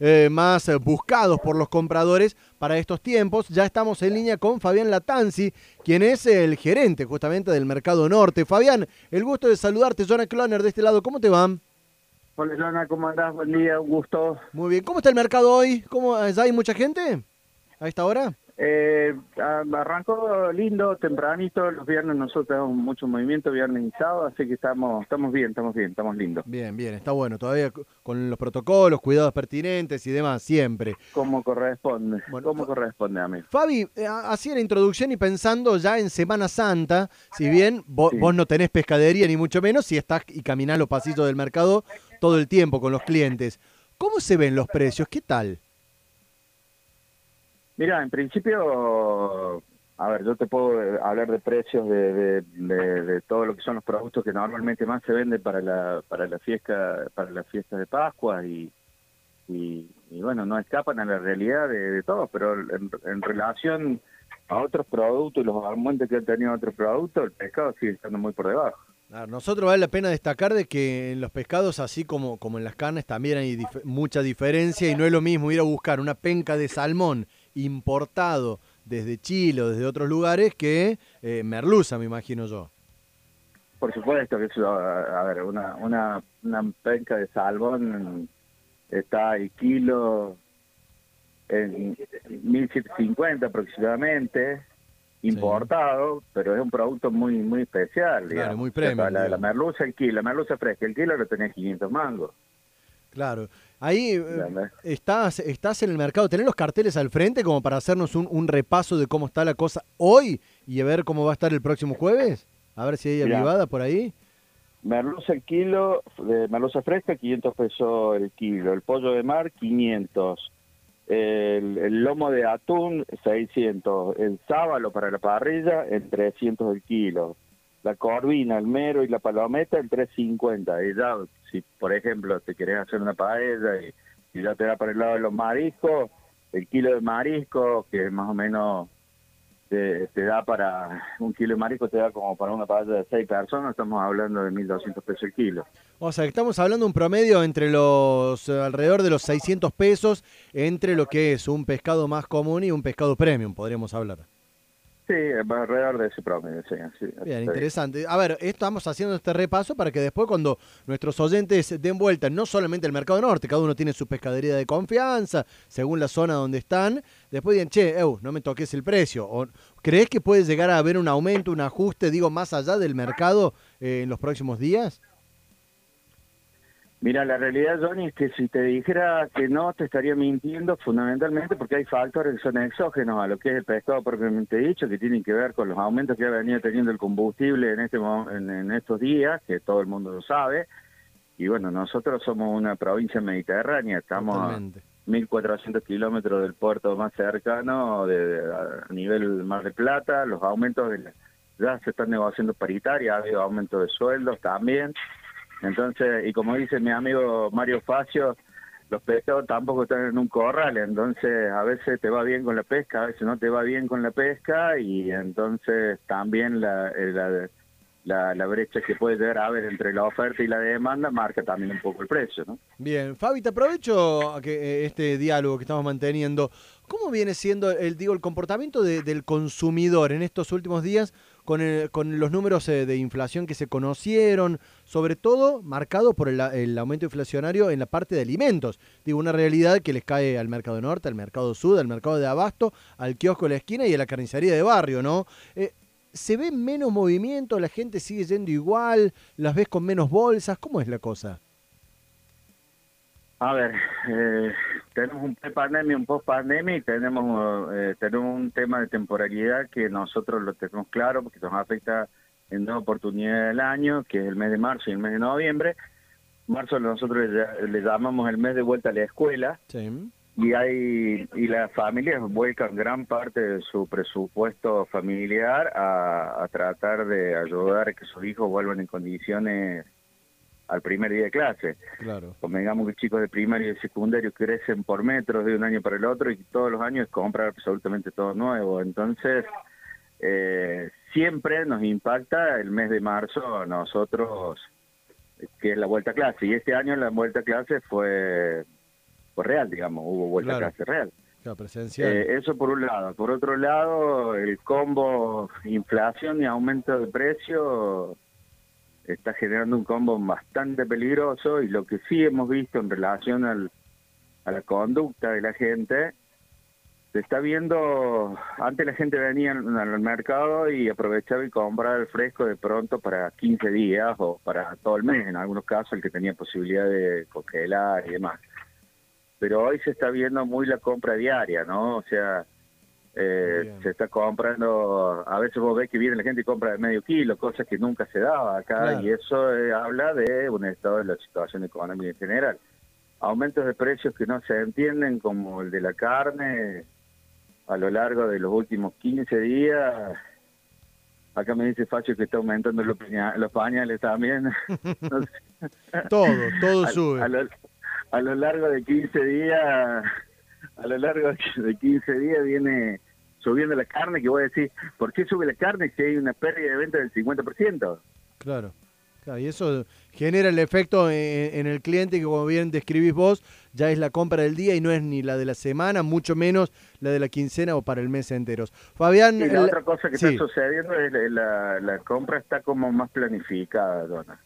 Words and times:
eh, 0.00 0.28
más 0.30 0.68
eh, 0.68 0.76
buscados 0.76 1.40
por 1.40 1.56
los 1.56 1.70
compradores 1.70 2.36
para 2.58 2.76
estos 2.76 3.00
tiempos. 3.00 3.48
Ya 3.48 3.64
estamos 3.64 4.02
en 4.02 4.12
línea 4.12 4.36
con 4.36 4.60
Fabián 4.60 4.90
Latanzi, 4.90 5.52
quien 5.82 6.02
es 6.02 6.26
el 6.26 6.56
gerente 6.56 7.06
justamente 7.06 7.50
del 7.50 7.64
Mercado 7.64 8.06
Norte. 8.06 8.44
Fabián, 8.44 8.86
el 9.10 9.24
gusto 9.24 9.48
de 9.48 9.56
saludarte, 9.56 10.04
Jonah 10.06 10.26
Cloner 10.26 10.62
de 10.62 10.68
este 10.68 10.82
lado, 10.82 11.02
¿cómo 11.02 11.20
te 11.20 11.30
va? 11.30 11.48
Hola, 12.36 12.54
Jonah, 12.58 12.86
¿cómo 12.86 13.08
andás? 13.08 13.32
Buen 13.32 13.50
día, 13.50 13.80
un 13.80 13.88
gusto. 13.88 14.36
Muy 14.52 14.68
bien, 14.68 14.84
¿cómo 14.84 14.98
está 14.98 15.08
el 15.08 15.14
mercado 15.14 15.50
hoy? 15.50 15.80
¿Cómo, 15.88 16.22
¿Ya 16.28 16.42
hay 16.42 16.52
mucha 16.52 16.74
gente 16.74 17.24
a 17.80 17.88
esta 17.88 18.04
hora? 18.04 18.34
Eh, 18.58 19.14
arrancó 19.36 20.50
lindo, 20.50 20.96
tempranito, 20.96 21.70
los 21.70 21.84
viernes 21.84 22.16
nosotros 22.16 22.46
tenemos 22.46 22.74
mucho 22.74 23.06
movimiento, 23.06 23.50
viernes 23.50 23.84
y 23.84 23.90
sábado, 23.98 24.26
así 24.26 24.48
que 24.48 24.54
estamos, 24.54 25.02
estamos 25.02 25.30
bien, 25.30 25.50
estamos 25.50 25.74
bien, 25.74 25.90
estamos 25.90 26.16
lindos. 26.16 26.42
Bien, 26.46 26.74
bien, 26.74 26.94
está 26.94 27.12
bueno, 27.12 27.38
todavía 27.38 27.70
con 28.02 28.30
los 28.30 28.38
protocolos, 28.38 29.00
cuidados 29.02 29.34
pertinentes 29.34 30.06
y 30.06 30.10
demás, 30.10 30.42
siempre. 30.42 30.94
Como 31.12 31.42
corresponde, 31.42 32.22
como 32.42 32.66
corresponde 32.66 33.20
a 33.20 33.28
mí. 33.28 33.42
Fabi, 33.42 33.88
eh, 33.94 34.06
hacía 34.06 34.54
la 34.54 34.60
introducción 34.60 35.12
y 35.12 35.18
pensando 35.18 35.76
ya 35.76 35.98
en 35.98 36.08
Semana 36.08 36.48
Santa, 36.48 37.10
si 37.32 37.50
bien 37.50 37.84
vos, 37.86 38.12
vos 38.18 38.34
no 38.34 38.46
tenés 38.46 38.70
pescadería 38.70 39.26
ni 39.26 39.36
mucho 39.36 39.60
menos, 39.60 39.84
si 39.84 39.98
estás 39.98 40.22
y 40.28 40.42
caminás 40.42 40.78
los 40.78 40.88
pasillos 40.88 41.26
del 41.26 41.36
mercado 41.36 41.84
todo 42.22 42.38
el 42.38 42.48
tiempo 42.48 42.80
con 42.80 42.90
los 42.90 43.02
clientes, 43.02 43.60
¿cómo 43.98 44.18
se 44.18 44.38
ven 44.38 44.54
los 44.54 44.66
precios? 44.66 45.08
¿Qué 45.08 45.20
tal? 45.20 45.60
Mira, 47.76 48.02
en 48.02 48.10
principio, 48.10 49.62
a 49.98 50.08
ver, 50.08 50.24
yo 50.24 50.36
te 50.36 50.46
puedo 50.46 50.82
eh, 50.82 50.98
hablar 51.02 51.30
de 51.30 51.38
precios 51.38 51.88
de, 51.88 52.42
de, 52.42 53.20
todo 53.22 53.46
lo 53.46 53.56
que 53.56 53.62
son 53.62 53.76
los 53.76 53.84
productos 53.84 54.24
que 54.24 54.32
normalmente 54.32 54.86
más 54.86 55.02
se 55.04 55.12
venden 55.12 55.42
para 55.42 55.60
la 55.60 56.02
para 56.06 56.26
la 56.26 56.38
fiesta 56.38 57.06
para 57.14 57.30
la 57.30 57.44
fiesta 57.44 57.76
de 57.76 57.86
Pascua 57.86 58.44
y, 58.44 58.70
y, 59.48 59.86
bueno, 60.10 60.44
no 60.44 60.58
escapan 60.58 61.00
a 61.00 61.04
la 61.04 61.18
realidad 61.18 61.68
de, 61.68 62.02
todo, 62.02 62.26
pero 62.26 62.54
en, 62.54 63.22
relación 63.22 64.00
a 64.48 64.58
otros 64.58 64.86
productos 64.86 65.42
y 65.42 65.46
los 65.46 65.64
aumentos 65.64 66.08
que 66.08 66.16
han 66.16 66.24
tenido 66.24 66.52
otros 66.52 66.74
productos, 66.74 67.24
el 67.24 67.32
pescado 67.32 67.74
sigue 67.78 67.92
estando 67.92 68.18
muy 68.18 68.32
por 68.32 68.48
debajo. 68.48 68.78
nosotros 69.28 69.66
vale 69.66 69.78
la 69.78 69.88
pena 69.88 70.08
destacar 70.08 70.52
de 70.52 70.66
que 70.66 71.12
en 71.12 71.20
los 71.20 71.30
pescados, 71.30 71.78
así 71.78 72.04
como, 72.04 72.38
como 72.38 72.58
en 72.58 72.64
las 72.64 72.74
carnes, 72.74 73.06
también 73.06 73.38
hay 73.38 73.58
mucha 73.84 74.22
diferencia 74.22 74.90
y 74.90 74.94
no 74.94 75.04
es 75.04 75.12
lo 75.12 75.20
mismo 75.20 75.50
ir 75.52 75.60
a 75.60 75.64
buscar 75.64 76.00
una 76.00 76.14
penca 76.14 76.56
de 76.56 76.68
salmón 76.68 77.26
importado 77.56 78.60
desde 78.84 79.18
Chile 79.18 79.62
o 79.62 79.68
desde 79.70 79.84
otros 79.86 80.08
lugares 80.08 80.54
que 80.54 80.98
eh, 81.22 81.42
merluza, 81.44 81.98
me 81.98 82.04
imagino 82.04 82.46
yo. 82.46 82.70
Por 83.78 83.92
supuesto 83.92 84.38
que 84.38 84.46
eso, 84.46 84.66
a, 84.66 85.22
ver, 85.24 85.42
una, 85.42 85.74
una, 85.76 86.22
una 86.42 86.72
penca 86.82 87.16
de 87.16 87.26
salmón 87.28 88.28
está 88.90 89.36
el 89.36 89.50
kilo 89.50 90.36
en 91.48 91.96
1750 92.28 93.46
aproximadamente, 93.46 94.62
importado, 95.22 96.22
pero 96.32 96.54
es 96.54 96.60
un 96.60 96.70
producto 96.70 97.10
muy 97.10 97.34
muy 97.34 97.62
especial. 97.62 98.28
Claro, 98.28 98.56
muy 98.56 98.70
premium. 98.70 99.12
La, 99.12 99.28
la, 99.28 99.38
merluza, 99.38 99.84
el 99.84 99.94
kilo, 99.94 100.14
la 100.14 100.22
merluza 100.22 100.56
fresca, 100.56 100.86
el 100.86 100.94
kilo 100.94 101.16
lo 101.16 101.26
tenía 101.26 101.50
500 101.50 101.90
mangos. 101.90 102.30
Claro. 103.16 103.48
Ahí 103.80 104.10
eh, 104.10 104.68
estás, 104.84 105.40
estás 105.40 105.82
en 105.82 105.90
el 105.90 105.96
mercado, 105.96 106.28
¿tenés 106.28 106.44
los 106.44 106.54
carteles 106.54 106.98
al 106.98 107.08
frente 107.08 107.42
como 107.42 107.62
para 107.62 107.78
hacernos 107.78 108.14
un, 108.14 108.46
repaso 108.46 108.98
de 108.98 109.06
cómo 109.06 109.24
está 109.24 109.42
la 109.42 109.54
cosa 109.54 109.80
hoy 109.96 110.38
y 110.66 110.82
a 110.82 110.84
ver 110.84 111.02
cómo 111.02 111.24
va 111.24 111.30
a 111.30 111.32
estar 111.32 111.50
el 111.50 111.62
próximo 111.62 111.94
jueves? 111.94 112.46
A 112.74 112.84
ver 112.84 112.98
si 112.98 113.08
hay 113.08 113.22
avivada 113.22 113.66
por 113.66 113.80
ahí. 113.80 114.12
Merluza 114.82 115.32
el 115.32 115.42
kilo, 115.44 116.02
de 116.18 116.46
merluza 116.48 116.82
fresca, 116.82 117.16
500 117.16 117.54
pesos 117.54 118.16
el 118.16 118.30
kilo. 118.32 118.74
El 118.74 118.82
pollo 118.82 119.12
de 119.12 119.22
mar, 119.22 119.50
500. 119.50 120.52
El, 121.06 121.78
el, 121.78 122.04
lomo 122.04 122.30
de 122.30 122.44
atún, 122.44 123.06
600. 123.24 124.18
El 124.18 124.38
sábalo 124.46 124.90
para 124.90 125.10
la 125.10 125.18
parrilla, 125.18 125.86
en 125.88 126.10
300 126.10 126.76
el 126.76 126.82
kilo 126.82 127.34
la 127.86 127.94
corvina, 127.94 128.58
el 128.58 128.66
mero 128.66 129.04
y 129.04 129.08
la 129.08 129.20
palometa 129.20 129.78
en 129.78 129.88
3.50. 129.88 130.90
Y 130.90 130.96
ya, 130.96 131.16
si 131.50 131.62
por 131.78 131.94
ejemplo 131.94 132.40
te 132.40 132.56
querés 132.56 132.80
hacer 132.80 133.00
una 133.00 133.14
paella 133.14 133.80
y, 133.80 133.94
ya 134.42 134.54
te 134.54 134.64
da 134.64 134.76
para 134.76 134.92
el 134.92 134.98
lado 134.98 135.14
de 135.14 135.20
los 135.20 135.32
mariscos, 135.32 136.10
el 136.52 136.66
kilo 136.66 136.94
de 136.94 137.00
marisco, 137.00 137.86
que 137.90 138.10
más 138.10 138.28
o 138.28 138.34
menos 138.34 138.88
te, 139.70 140.08
da 140.14 140.44
para, 140.44 141.02
un 141.20 141.32
kilo 141.32 141.54
de 141.54 141.60
marisco 141.60 141.88
te 141.88 141.96
da 141.96 142.10
como 142.10 142.36
para 142.36 142.52
una 142.52 142.66
paella 142.66 142.92
de 142.92 143.06
6 143.08 143.26
personas, 143.26 143.70
estamos 143.70 144.02
hablando 144.02 144.42
de 144.42 144.50
1.200 144.50 145.02
pesos 145.02 145.22
el 145.22 145.32
kilo. 145.32 145.64
O 145.98 146.12
sea, 146.12 146.26
estamos 146.26 146.58
hablando 146.58 146.84
de 146.84 146.88
un 146.88 146.92
promedio 146.92 147.42
entre 147.42 147.70
los, 147.70 148.48
alrededor 148.50 149.02
de 149.02 149.10
los 149.10 149.22
600 149.22 149.72
pesos, 149.72 150.22
entre 150.52 150.96
lo 150.96 151.06
que 151.06 151.32
es 151.32 151.48
un 151.48 151.64
pescado 151.64 152.06
más 152.06 152.26
común 152.26 152.64
y 152.64 152.72
un 152.72 152.82
pescado 152.82 153.16
premium, 153.16 153.54
podríamos 153.54 153.94
hablar. 153.94 154.18
Sí, 155.06 155.14
alrededor 155.14 155.98
de 155.98 156.08
ese 156.08 156.20
promedio, 156.20 156.64
sí. 156.68 157.06
bien, 157.24 157.44
interesante. 157.44 158.04
A 158.08 158.16
ver, 158.16 158.36
estamos 158.40 158.88
haciendo 158.88 159.14
este 159.14 159.32
repaso 159.32 159.76
para 159.76 159.92
que 159.92 160.00
después 160.00 160.26
cuando 160.26 160.58
nuestros 160.84 161.20
oyentes 161.20 161.80
den 161.80 161.96
vuelta, 161.96 162.28
no 162.28 162.44
solamente 162.44 162.88
el 162.88 162.92
mercado 162.92 163.20
norte, 163.20 163.46
cada 163.46 163.62
uno 163.62 163.76
tiene 163.76 163.92
su 163.92 164.08
pescadería 164.08 164.56
de 164.56 164.66
confianza, 164.66 165.46
según 165.68 166.00
la 166.00 166.08
zona 166.08 166.34
donde 166.34 166.58
están, 166.58 167.02
después 167.30 167.54
digan, 167.54 167.68
che, 167.68 167.94
no 168.20 168.32
me 168.32 168.40
toques 168.40 168.74
el 168.74 168.82
precio. 168.82 169.28
O, 169.28 169.46
¿Crees 169.80 170.08
que 170.08 170.20
puede 170.20 170.42
llegar 170.42 170.70
a 170.70 170.78
haber 170.78 170.98
un 170.98 171.06
aumento, 171.06 171.52
un 171.52 171.60
ajuste, 171.60 172.10
digo, 172.10 172.28
más 172.28 172.52
allá 172.52 172.76
del 172.76 172.96
mercado 172.96 173.54
eh, 173.78 174.00
en 174.02 174.08
los 174.08 174.18
próximos 174.18 174.58
días? 174.58 175.00
Mira, 177.00 177.26
la 177.26 177.36
realidad, 177.36 177.78
Johnny, 177.80 178.06
es 178.06 178.14
que 178.14 178.30
si 178.30 178.48
te 178.48 178.62
dijera 178.62 179.28
que 179.34 179.48
no, 179.48 179.72
te 179.74 179.84
estaría 179.84 180.14
mintiendo 180.14 180.76
fundamentalmente 180.78 181.54
porque 181.54 181.76
hay 181.76 181.84
factores 181.84 182.36
que 182.36 182.42
son 182.42 182.56
exógenos 182.56 183.22
a 183.22 183.26
lo 183.26 183.38
que 183.38 183.50
es 183.50 183.56
el 183.56 183.64
pescado 183.64 184.02
propiamente 184.02 184.56
dicho, 184.56 184.88
que 184.88 184.98
tienen 184.98 185.22
que 185.22 185.34
ver 185.34 185.52
con 185.52 185.68
los 185.68 185.76
aumentos 185.76 186.16
que 186.16 186.24
ha 186.24 186.30
venido 186.30 186.58
teniendo 186.60 186.90
el 186.90 186.98
combustible 186.98 187.74
en, 187.74 187.80
este, 187.80 187.98
en, 187.98 188.72
estos 188.72 188.98
días, 188.98 189.42
que 189.46 189.60
todo 189.60 189.82
el 189.82 189.86
mundo 189.86 190.10
lo 190.10 190.22
sabe. 190.22 190.68
Y 191.36 191.48
bueno, 191.48 191.70
nosotros 191.70 192.22
somos 192.24 192.56
una 192.56 192.76
provincia 192.76 193.20
mediterránea, 193.20 193.98
estamos 193.98 194.38
a 194.38 194.58
1.400 195.06 195.82
kilómetros 195.82 196.42
del 196.42 196.54
puerto 196.54 196.96
más 196.96 197.12
cercano 197.12 198.06
de, 198.06 198.40
a 198.40 198.92
nivel 198.92 199.44
Mar 199.44 199.62
del 199.64 199.74
Plata, 199.74 200.24
los 200.24 200.42
aumentos 200.42 200.90
de 200.90 201.12
ya 201.58 201.78
se 201.80 201.90
están 201.90 202.10
negociando 202.10 202.54
paritarias, 202.54 203.14
ha 203.14 203.18
habido 203.18 203.42
aumento 203.42 203.80
de 203.80 203.88
sueldos 203.88 204.40
también. 204.40 204.92
Entonces, 205.66 206.26
y 206.26 206.32
como 206.32 206.56
dice 206.56 206.80
mi 206.80 206.90
amigo 206.90 207.50
Mario 207.50 207.80
Facio, 207.80 208.36
los 208.90 209.02
pescados 209.02 209.46
tampoco 209.46 209.82
están 209.82 210.06
en 210.06 210.18
un 210.18 210.28
corral, 210.28 210.76
entonces 210.76 211.50
a 211.50 211.64
veces 211.64 212.00
te 212.00 212.08
va 212.08 212.22
bien 212.22 212.44
con 212.44 212.54
la 212.54 212.62
pesca, 212.62 213.02
a 213.02 213.06
veces 213.06 213.22
no 213.22 213.36
te 213.36 213.48
va 213.48 213.62
bien 213.62 213.88
con 213.88 214.02
la 214.02 214.12
pesca 214.12 214.78
y 214.78 215.10
entonces 215.10 215.98
también 216.06 216.60
la, 216.60 216.90
eh, 216.90 217.48
la, 218.06 218.34
la, 218.36 218.46
brecha 218.46 218.80
que 218.86 218.94
puede 218.94 219.16
llegar 219.16 219.38
a 219.38 219.46
haber 219.46 219.64
entre 219.64 219.92
la 219.92 220.04
oferta 220.04 220.40
y 220.40 220.46
la 220.46 220.60
demanda 220.60 221.10
marca 221.10 221.42
también 221.42 221.72
un 221.72 221.80
poco 221.80 222.02
el 222.02 222.08
precio. 222.08 222.44
¿no? 222.46 222.58
Bien, 222.78 223.16
Fabi, 223.16 223.42
te 223.42 223.48
aprovecho 223.48 224.38
que, 224.42 224.54
eh, 224.54 224.84
este 224.86 225.18
diálogo 225.18 225.58
que 225.58 225.64
estamos 225.64 225.84
manteniendo. 225.84 226.50
¿Cómo 226.86 227.10
viene 227.10 227.34
siendo 227.34 227.72
el, 227.72 227.96
digo, 227.96 228.12
el 228.12 228.20
comportamiento 228.20 228.84
del 228.84 229.24
consumidor 229.24 230.12
en 230.12 230.22
estos 230.22 230.52
últimos 230.52 230.84
días 230.84 231.12
con, 231.44 231.60
con 231.90 232.20
los 232.20 232.30
números 232.30 232.68
eh, 232.68 232.86
de 232.86 232.96
inflación 232.96 233.44
que 233.44 233.54
se 233.54 233.66
conocieron, 233.66 234.60
sobre 234.84 235.16
todo 235.16 235.60
marcado 235.62 236.14
por 236.14 236.28
el, 236.28 236.78
aumento 236.78 237.06
inflacionario 237.06 237.70
en 237.70 237.80
la 237.80 237.86
parte 237.86 238.14
de 238.14 238.22
alimentos. 238.22 238.78
Digo, 239.04 239.18
una 239.18 239.32
realidad 239.32 239.80
que 239.80 239.92
les 239.92 240.04
cae 240.04 240.38
al 240.38 240.46
mercado 240.46 240.80
norte, 240.80 241.08
al 241.08 241.16
mercado 241.16 241.54
sur, 241.56 241.80
al 241.80 241.88
mercado 241.88 242.18
de 242.18 242.26
abasto, 242.28 242.72
al 242.98 243.16
kiosco 243.16 243.46
de 243.46 243.50
la 243.50 243.56
esquina 243.56 243.84
y 243.88 243.94
a 243.94 243.98
la 243.98 244.06
carnicería 244.06 244.54
de 244.54 244.62
barrio, 244.62 245.02
¿no? 245.02 245.26
Eh, 245.56 245.72
¿Se 246.16 246.36
ve 246.36 246.50
menos 246.50 246.90
movimiento? 246.90 247.60
¿La 247.60 247.68
gente 247.68 248.00
sigue 248.00 248.24
yendo 248.24 248.50
igual? 248.50 249.12
¿Las 249.36 249.54
ves 249.54 249.68
con 249.68 249.84
menos 249.84 250.10
bolsas? 250.10 250.58
¿Cómo 250.58 250.80
es 250.80 250.88
la 250.88 250.98
cosa? 250.98 251.40
A 253.38 253.52
ver, 253.52 253.74
eh, 254.08 254.54
tenemos 254.94 255.22
un 255.22 255.34
pre-pandemia, 255.34 255.94
un 255.94 256.06
post-pandemia 256.06 256.76
y 256.76 256.80
tenemos, 256.80 257.70
eh, 257.74 257.94
tenemos 257.98 258.34
un 258.34 258.50
tema 258.50 258.80
de 258.80 258.86
temporalidad 258.86 259.68
que 259.68 259.90
nosotros 259.90 260.42
lo 260.42 260.54
tenemos 260.54 260.88
claro 260.88 261.22
porque 261.22 261.38
nos 261.40 261.52
afecta 261.52 262.08
en 262.50 262.64
dos 262.64 262.80
oportunidades 262.80 263.48
del 263.48 263.60
año, 263.60 264.04
que 264.04 264.20
es 264.20 264.26
el 264.26 264.36
mes 264.36 264.50
de 264.50 264.58
marzo 264.58 264.88
y 264.88 264.94
el 264.94 264.98
mes 264.98 265.12
de 265.12 265.18
noviembre. 265.18 265.76
Marzo 266.46 266.80
nosotros 266.80 267.28
le, 267.28 267.82
llamamos 267.82 268.28
el 268.30 268.38
mes 268.38 268.54
de 268.54 268.62
vuelta 268.62 268.88
a 268.88 268.92
la 268.92 269.04
escuela. 269.04 269.60
Y 270.36 270.52
hay 270.52 271.28
y 271.34 271.46
las 271.46 271.72
familias 271.72 272.20
vuelcan 272.20 272.76
gran 272.76 273.06
parte 273.06 273.40
de 273.40 273.60
su 273.62 273.88
presupuesto 273.88 274.84
familiar 274.86 275.72
a, 275.74 276.44
a 276.44 276.48
tratar 276.48 277.06
de 277.06 277.36
ayudar 277.36 277.88
a 277.88 277.92
que 277.94 278.04
sus 278.04 278.22
hijos 278.24 278.48
vuelvan 278.50 278.80
en 278.80 278.86
condiciones 278.86 279.86
al 280.68 280.82
primer 280.82 281.12
día 281.12 281.24
de 281.24 281.30
clase. 281.30 281.76
Claro. 281.98 282.34
Como 282.40 282.58
digamos 282.58 282.88
que 282.88 282.94
chicos 282.94 283.20
de 283.20 283.28
primario 283.28 283.68
y 283.68 283.74
de 283.74 283.80
secundario 283.80 284.32
crecen 284.32 284.84
por 284.84 285.02
metros 285.02 285.44
de 285.44 285.54
un 285.54 285.64
año 285.64 285.80
para 285.80 285.96
el 285.96 286.04
otro 286.04 286.30
y 286.30 286.36
todos 286.44 286.70
los 286.70 286.80
años 286.80 287.08
comprar 287.08 287.48
absolutamente 287.48 288.10
todo 288.10 288.34
nuevo. 288.34 288.80
Entonces, 288.80 289.44
eh, 290.20 290.90
siempre 291.12 291.64
nos 291.66 291.82
impacta 291.82 292.60
el 292.60 292.70
mes 292.70 292.90
de 292.90 293.00
marzo 293.00 293.64
nosotros, 293.66 294.60
que 295.60 295.72
es 295.72 295.78
la 295.78 295.86
vuelta 295.86 296.10
a 296.10 296.14
clase. 296.14 296.46
Y 296.46 296.54
este 296.54 296.74
año 296.74 296.96
la 296.96 297.10
vuelta 297.10 297.40
a 297.40 297.44
clase 297.44 297.80
fue 297.82 298.64
fue 299.36 299.44
real, 299.44 299.68
digamos, 299.70 300.02
hubo 300.04 300.28
vuelta 300.28 300.52
Claro. 300.52 300.66
a 300.66 300.70
clase 300.72 300.90
real. 300.90 301.12
Claro, 301.42 301.56
presencial. 301.56 302.10
Eh, 302.10 302.36
eso 302.38 302.56
por 302.56 302.70
un 302.70 302.84
lado. 302.84 303.14
Por 303.14 303.30
otro 303.30 303.56
lado, 303.56 304.34
el 304.34 304.58
combo 304.58 305.48
inflación 305.64 306.40
y 306.42 306.46
aumento 306.46 306.98
de 306.98 307.06
precio 307.06 308.16
está 309.04 309.34
generando 309.34 309.76
un 309.76 309.84
combo 309.84 310.18
bastante 310.18 310.84
peligroso 310.86 311.62
y 311.62 311.68
lo 311.68 311.84
que 311.86 311.98
sí 312.08 312.24
hemos 312.24 312.48
visto 312.48 312.80
en 312.80 312.88
relación 312.90 313.44
al, 313.44 313.70
a 314.46 314.50
la 314.52 314.62
conducta 314.62 315.30
de 315.30 315.42
la 315.42 315.52
gente, 315.52 316.12
se 317.12 317.20
está 317.20 317.38
viendo, 317.38 318.36
antes 318.58 318.84
la 318.86 318.94
gente 318.94 319.18
venía 319.18 319.52
al, 319.52 319.78
al 319.78 320.00
mercado 320.00 320.68
y 320.70 320.88
aprovechaba 320.88 321.44
y 321.44 321.50
compraba 321.50 321.96
el 321.98 322.06
fresco 322.08 322.46
de 322.46 322.56
pronto 322.56 322.98
para 322.98 323.30
15 323.32 323.70
días 323.70 324.16
o 324.18 324.40
para 324.42 324.74
todo 324.76 324.96
el 324.96 325.04
mes, 325.04 325.26
en 325.26 325.36
algunos 325.36 325.64
casos 325.64 325.92
el 325.92 326.02
que 326.02 326.10
tenía 326.10 326.32
posibilidad 326.34 326.88
de 326.88 327.26
congelar 327.28 328.04
y 328.08 328.12
demás 328.12 328.40
pero 329.38 329.62
hoy 329.64 329.78
se 329.80 329.90
está 329.90 330.10
viendo 330.10 330.44
muy 330.46 330.66
la 330.66 330.78
compra 330.78 331.14
diaria, 331.14 331.64
¿no? 331.64 331.98
O 331.98 332.02
sea, 332.02 332.44
eh, 333.14 333.74
se 333.82 333.90
está 333.90 334.08
comprando, 334.08 335.24
a 335.26 335.38
veces 335.40 335.56
vos 335.62 335.76
ves 335.76 335.88
que 335.90 335.98
viene 335.98 336.16
la 336.16 336.22
gente 336.22 336.42
y 336.42 336.44
compra 336.44 336.72
de 336.72 336.78
medio 336.78 337.02
kilo, 337.02 337.36
cosas 337.38 337.66
que 337.66 337.78
nunca 337.78 338.06
se 338.06 338.18
daba 338.20 338.58
acá, 338.58 338.76
Claro. 338.82 339.00
y 339.00 339.10
eso 339.10 339.54
eh, 339.56 339.72
habla 339.72 340.12
de 340.14 340.50
un 340.50 340.64
estado 340.66 340.98
de 340.98 341.04
la 341.04 341.16
situación 341.16 341.64
económica 341.64 342.10
en 342.10 342.16
general. 342.16 342.58
Aumentos 343.20 343.64
de 343.64 343.72
precios 343.74 344.14
que 344.14 344.26
no 344.26 344.40
se 344.42 344.58
entienden, 344.60 345.18
como 345.18 345.62
el 345.62 345.70
de 345.70 345.80
la 345.80 345.94
carne, 345.94 346.84
a 347.66 347.76
lo 347.78 347.88
largo 347.90 348.28
de 348.28 348.38
los 348.38 348.52
últimos 348.52 348.92
15 348.96 349.38
días. 349.40 349.94
Acá 351.34 351.54
me 351.54 351.64
dice 351.66 351.84
Facho 351.86 352.14
que 352.16 352.24
está 352.24 352.36
aumentando 352.38 352.82
los, 352.84 352.96
paña- 352.96 353.34
los 353.36 353.50
pañales 353.52 354.00
también. 354.00 354.44
No 355.00 355.22
sé. 355.22 355.68
Todo, 356.10 356.26
todo 356.60 356.84
a, 356.84 356.88
sube. 356.88 357.22
a 357.22 357.28
lo, 357.28 357.48
a 358.10 358.20
lo 358.20 358.34
largo 358.34 358.68
de 358.68 358.82
15 358.82 359.24
días, 359.24 359.60
a 360.76 360.86
lo 360.86 360.98
largo 360.98 361.32
de 361.56 361.74
15 361.76 362.12
días 362.18 362.44
viene 362.44 363.00
subiendo 363.38 363.74
la 363.74 363.84
carne, 363.84 364.20
que 364.20 364.28
voy 364.28 364.42
a 364.42 364.48
decir, 364.48 364.70
¿por 364.98 365.12
qué 365.12 365.24
sube 365.24 365.46
la 365.46 365.54
carne 365.54 365.92
si 365.96 366.02
hay 366.02 366.16
una 366.16 366.32
pérdida 366.32 366.72
de 366.72 366.76
venta 366.76 366.98
del 366.98 367.12
50%? 367.12 367.98
Claro. 368.38 368.72
Claro, 369.24 369.40
y 369.40 369.46
eso 369.48 369.84
genera 370.12 370.50
el 370.50 370.58
efecto 370.60 371.10
en, 371.10 371.50
en 371.58 371.66
el 371.66 371.82
cliente 371.82 372.18
que, 372.18 372.22
como 372.24 372.46
bien 372.46 372.70
describís 372.70 373.12
vos, 373.12 373.42
ya 373.72 373.90
es 373.90 373.98
la 373.98 374.10
compra 374.10 374.44
del 374.44 374.54
día 374.54 374.76
y 374.76 374.80
no 374.80 374.92
es 374.92 375.02
ni 375.02 375.20
la 375.20 375.36
de 375.36 375.44
la 375.44 375.54
semana, 375.54 376.04
mucho 376.04 376.36
menos 376.36 376.72
la 377.00 377.10
de 377.10 377.18
la 377.18 377.28
quincena 377.28 377.74
o 377.74 377.82
para 377.82 378.00
el 378.00 378.08
mes 378.08 378.30
enteros. 378.30 378.70
Fabián, 378.94 379.34
Y 379.40 379.46
la 379.46 379.46
el- 379.46 379.58
otra 379.64 379.82
cosa 379.82 380.08
que 380.10 380.16
sí, 380.16 380.26
está 380.26 380.38
sucediendo 380.46 380.94
es 380.94 381.12
la, 381.12 381.28
la, 381.28 381.80
la 381.80 381.98
compra 381.98 382.38
está 382.38 382.60
como 382.62 382.92
más 382.92 383.10
planificada, 383.10 384.06
Dona. 384.06 384.38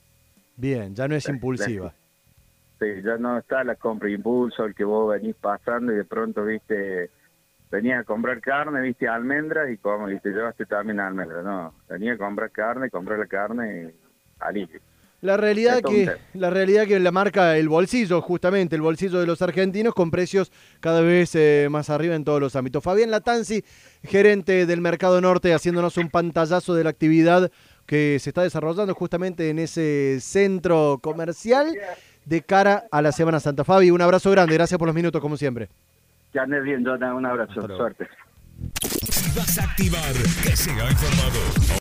bien, 0.56 0.94
ya 0.94 1.06
no 1.08 1.14
es 1.14 1.28
impulsiva. 1.28 1.92
Sí, 2.80 2.86
ya 3.04 3.18
no 3.18 3.36
está 3.36 3.62
la 3.62 3.74
compra 3.74 4.08
impulso, 4.08 4.64
el 4.64 4.74
que 4.74 4.84
vos 4.84 5.12
venís 5.12 5.36
pasando 5.36 5.92
y 5.92 5.96
de 5.96 6.04
pronto, 6.04 6.46
viste, 6.46 7.10
venías 7.70 8.00
a 8.00 8.04
comprar 8.04 8.40
carne, 8.40 8.80
viste 8.80 9.06
almendras 9.06 9.70
y 9.70 9.76
como, 9.76 10.06
viste, 10.06 10.30
llevaste 10.30 10.64
también 10.64 10.98
almendras, 10.98 11.44
no, 11.44 11.74
venía 11.90 12.14
a 12.14 12.16
comprar 12.16 12.50
carne, 12.50 12.88
comprar 12.88 13.18
la 13.18 13.26
carne 13.26 13.82
y 13.82 13.94
alivio. 14.38 14.80
La 15.20 15.36
realidad 15.36 15.82
que 15.82 16.10
la 16.32 16.48
realidad 16.48 16.86
que 16.86 16.98
la 16.98 17.12
marca 17.12 17.58
el 17.58 17.68
bolsillo, 17.68 18.22
justamente 18.22 18.74
el 18.76 18.80
bolsillo 18.80 19.20
de 19.20 19.26
los 19.26 19.42
argentinos 19.42 19.92
con 19.92 20.10
precios 20.10 20.50
cada 20.80 21.02
vez 21.02 21.34
eh, 21.34 21.68
más 21.70 21.90
arriba 21.90 22.14
en 22.14 22.24
todos 22.24 22.40
los 22.40 22.56
ámbitos. 22.56 22.82
Fabián 22.82 23.10
Latanzi, 23.10 23.62
gerente 24.02 24.64
del 24.64 24.80
Mercado 24.80 25.20
Norte, 25.20 25.52
haciéndonos 25.52 25.98
un 25.98 26.08
pantallazo 26.08 26.74
de 26.74 26.84
la 26.84 26.90
actividad 26.90 27.52
que 27.84 28.18
se 28.18 28.30
está 28.30 28.44
desarrollando 28.44 28.94
justamente 28.94 29.50
en 29.50 29.58
ese 29.58 30.20
centro 30.20 31.00
comercial 31.02 31.76
de 32.30 32.42
cara 32.42 32.84
a 32.92 33.02
la 33.02 33.10
Semana 33.10 33.40
Santa. 33.40 33.64
Fabi, 33.64 33.90
un 33.90 34.00
abrazo 34.00 34.30
grande, 34.30 34.54
gracias 34.54 34.78
por 34.78 34.86
los 34.86 34.94
minutos 34.94 35.20
como 35.20 35.36
siempre. 35.36 35.68
Que 36.32 36.38
andes 36.38 36.62
bien, 36.62 36.84
Jonathan, 36.84 37.16
un 37.16 37.26
abrazo, 37.26 37.66
suerte. 37.66 38.08
Si 39.10 39.36
vas 39.36 39.58
a 39.58 39.64
activar, 39.64 40.12
que 40.44 40.56
siga 40.56 40.88
informado. 40.88 41.60